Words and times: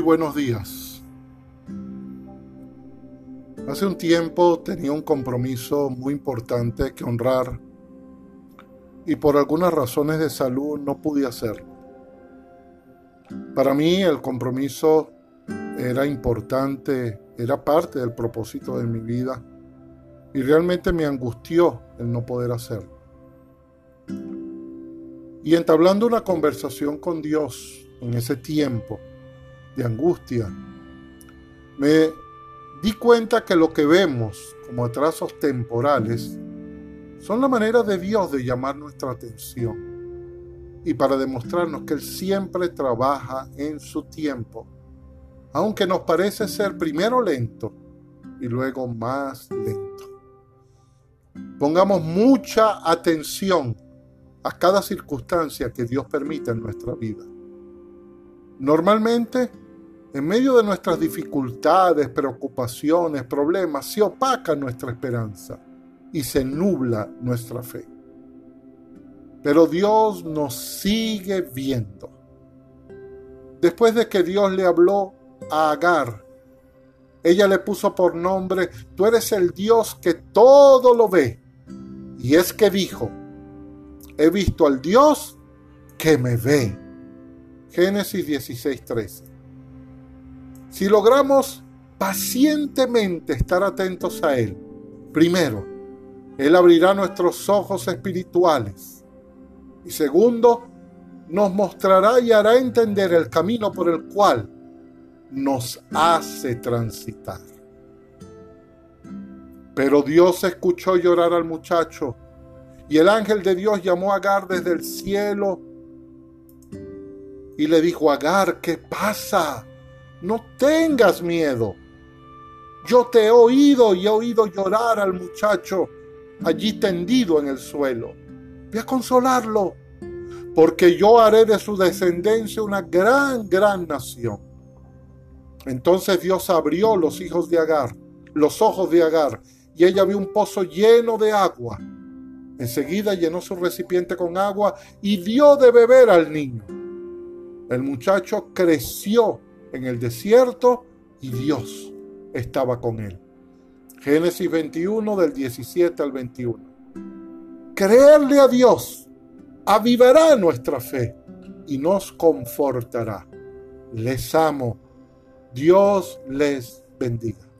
buenos 0.00 0.36
días. 0.36 1.02
Hace 3.68 3.86
un 3.86 3.98
tiempo 3.98 4.60
tenía 4.60 4.92
un 4.92 5.02
compromiso 5.02 5.90
muy 5.90 6.14
importante 6.14 6.94
que 6.94 7.02
honrar 7.02 7.58
y 9.04 9.16
por 9.16 9.36
algunas 9.36 9.74
razones 9.74 10.20
de 10.20 10.30
salud 10.30 10.78
no 10.78 11.02
pude 11.02 11.26
hacerlo. 11.26 11.66
Para 13.54 13.74
mí 13.74 14.00
el 14.02 14.20
compromiso 14.20 15.10
era 15.76 16.06
importante, 16.06 17.18
era 17.36 17.64
parte 17.64 17.98
del 17.98 18.12
propósito 18.12 18.78
de 18.78 18.84
mi 18.84 19.00
vida 19.00 19.42
y 20.32 20.42
realmente 20.42 20.92
me 20.92 21.04
angustió 21.04 21.82
el 21.98 22.12
no 22.12 22.24
poder 22.24 22.52
hacerlo. 22.52 22.96
Y 25.42 25.56
entablando 25.56 26.06
una 26.06 26.20
conversación 26.20 26.98
con 26.98 27.20
Dios 27.20 27.88
en 28.00 28.14
ese 28.14 28.36
tiempo 28.36 29.00
de 29.76 29.84
angustia, 29.84 30.48
me 31.78 32.10
di 32.82 32.92
cuenta 32.92 33.44
que 33.44 33.56
lo 33.56 33.72
que 33.72 33.86
vemos 33.86 34.54
como 34.66 34.84
atrasos 34.84 35.38
temporales 35.38 36.38
son 37.18 37.40
la 37.40 37.48
manera 37.48 37.82
de 37.82 37.98
Dios 37.98 38.30
de 38.32 38.44
llamar 38.44 38.76
nuestra 38.76 39.10
atención 39.10 39.94
y 40.84 40.92
para 40.94 41.16
demostrarnos 41.16 41.82
que 41.82 41.94
Él 41.94 42.02
siempre 42.02 42.68
trabaja 42.68 43.48
en 43.56 43.80
su 43.80 44.02
tiempo, 44.04 44.66
aunque 45.52 45.86
nos 45.86 46.00
parece 46.00 46.46
ser 46.46 46.76
primero 46.76 47.22
lento 47.22 47.72
y 48.40 48.46
luego 48.46 48.86
más 48.86 49.50
lento. 49.50 50.04
Pongamos 51.58 52.02
mucha 52.02 52.88
atención 52.88 53.76
a 54.42 54.52
cada 54.52 54.82
circunstancia 54.82 55.72
que 55.72 55.84
Dios 55.84 56.04
permite 56.06 56.50
en 56.50 56.60
nuestra 56.60 56.94
vida. 56.94 57.24
Normalmente, 58.58 59.50
en 60.14 60.24
medio 60.24 60.56
de 60.56 60.62
nuestras 60.62 61.00
dificultades, 61.00 62.08
preocupaciones, 62.08 63.24
problemas, 63.24 63.84
se 63.84 64.00
opaca 64.00 64.54
nuestra 64.54 64.92
esperanza 64.92 65.58
y 66.12 66.22
se 66.22 66.44
nubla 66.44 67.10
nuestra 67.20 67.64
fe. 67.64 67.84
Pero 69.42 69.66
Dios 69.66 70.24
nos 70.24 70.54
sigue 70.54 71.40
viendo. 71.42 72.08
Después 73.60 73.96
de 73.96 74.08
que 74.08 74.22
Dios 74.22 74.52
le 74.52 74.64
habló 74.64 75.14
a 75.50 75.72
Agar, 75.72 76.24
ella 77.24 77.48
le 77.48 77.58
puso 77.58 77.92
por 77.92 78.14
nombre, 78.14 78.70
tú 78.94 79.06
eres 79.06 79.32
el 79.32 79.50
Dios 79.50 79.96
que 80.00 80.14
todo 80.14 80.94
lo 80.94 81.08
ve. 81.08 81.42
Y 82.18 82.36
es 82.36 82.52
que 82.52 82.70
dijo, 82.70 83.10
he 84.16 84.30
visto 84.30 84.68
al 84.68 84.80
Dios 84.80 85.36
que 85.98 86.16
me 86.16 86.36
ve. 86.36 86.78
Génesis 87.72 88.24
16:13. 88.28 89.33
Si 90.74 90.88
logramos 90.88 91.62
pacientemente 91.98 93.34
estar 93.34 93.62
atentos 93.62 94.20
a 94.24 94.36
Él, 94.36 94.58
primero, 95.12 95.64
Él 96.36 96.56
abrirá 96.56 96.92
nuestros 96.92 97.48
ojos 97.48 97.86
espirituales. 97.86 99.04
Y 99.84 99.92
segundo, 99.92 100.66
nos 101.28 101.54
mostrará 101.54 102.18
y 102.18 102.32
hará 102.32 102.58
entender 102.58 103.12
el 103.12 103.30
camino 103.30 103.70
por 103.70 103.88
el 103.88 104.06
cual 104.06 104.50
nos 105.30 105.80
hace 105.92 106.56
transitar. 106.56 107.40
Pero 109.76 110.02
Dios 110.02 110.42
escuchó 110.42 110.96
llorar 110.96 111.34
al 111.34 111.44
muchacho 111.44 112.16
y 112.88 112.98
el 112.98 113.08
ángel 113.08 113.44
de 113.44 113.54
Dios 113.54 113.80
llamó 113.80 114.12
a 114.12 114.16
Agar 114.16 114.48
desde 114.48 114.72
el 114.72 114.82
cielo 114.82 115.60
y 117.56 117.68
le 117.68 117.80
dijo, 117.80 118.10
Agar, 118.10 118.60
¿qué 118.60 118.76
pasa? 118.76 119.68
No 120.24 120.44
tengas 120.58 121.22
miedo. 121.22 121.76
Yo 122.86 123.06
te 123.06 123.26
he 123.26 123.30
oído 123.30 123.94
y 123.94 124.06
he 124.06 124.08
oído 124.08 124.46
llorar 124.46 124.98
al 124.98 125.12
muchacho 125.12 125.88
allí 126.44 126.74
tendido 126.74 127.38
en 127.38 127.48
el 127.48 127.58
suelo. 127.58 128.14
Ve 128.70 128.80
a 128.80 128.84
consolarlo, 128.84 129.74
porque 130.54 130.96
yo 130.96 131.20
haré 131.20 131.44
de 131.44 131.58
su 131.58 131.76
descendencia 131.76 132.62
una 132.62 132.82
gran, 132.82 133.48
gran 133.48 133.86
nación. 133.86 134.40
Entonces 135.66 136.20
Dios 136.20 136.50
abrió 136.50 136.96
los 136.96 137.20
hijos 137.20 137.48
de 137.48 137.58
Agar, 137.58 137.94
los 138.34 138.60
ojos 138.60 138.90
de 138.90 139.02
Agar, 139.02 139.40
y 139.76 139.84
ella 139.84 140.04
vio 140.04 140.18
un 140.18 140.32
pozo 140.32 140.64
lleno 140.64 141.16
de 141.16 141.32
agua 141.32 141.78
Enseguida 142.58 143.14
llenó 143.14 143.40
su 143.40 143.56
recipiente 143.56 144.16
con 144.16 144.36
agua 144.38 144.74
y 145.02 145.16
dio 145.16 145.56
de 145.56 145.72
beber 145.72 146.08
al 146.08 146.32
niño. 146.32 146.64
El 147.68 147.82
muchacho 147.82 148.50
creció 148.54 149.40
en 149.74 149.84
el 149.84 149.98
desierto 149.98 150.84
y 151.20 151.30
Dios 151.30 151.92
estaba 152.32 152.80
con 152.80 153.00
él. 153.00 153.18
Génesis 154.00 154.50
21 154.50 155.16
del 155.16 155.32
17 155.32 156.02
al 156.02 156.12
21. 156.12 156.74
Creerle 157.74 158.38
a 158.38 158.48
Dios 158.48 159.08
avivará 159.66 160.36
nuestra 160.36 160.80
fe 160.80 161.16
y 161.66 161.78
nos 161.78 162.12
confortará. 162.12 163.26
Les 163.94 164.34
amo. 164.34 164.78
Dios 165.52 166.20
les 166.28 166.84
bendiga. 166.98 167.53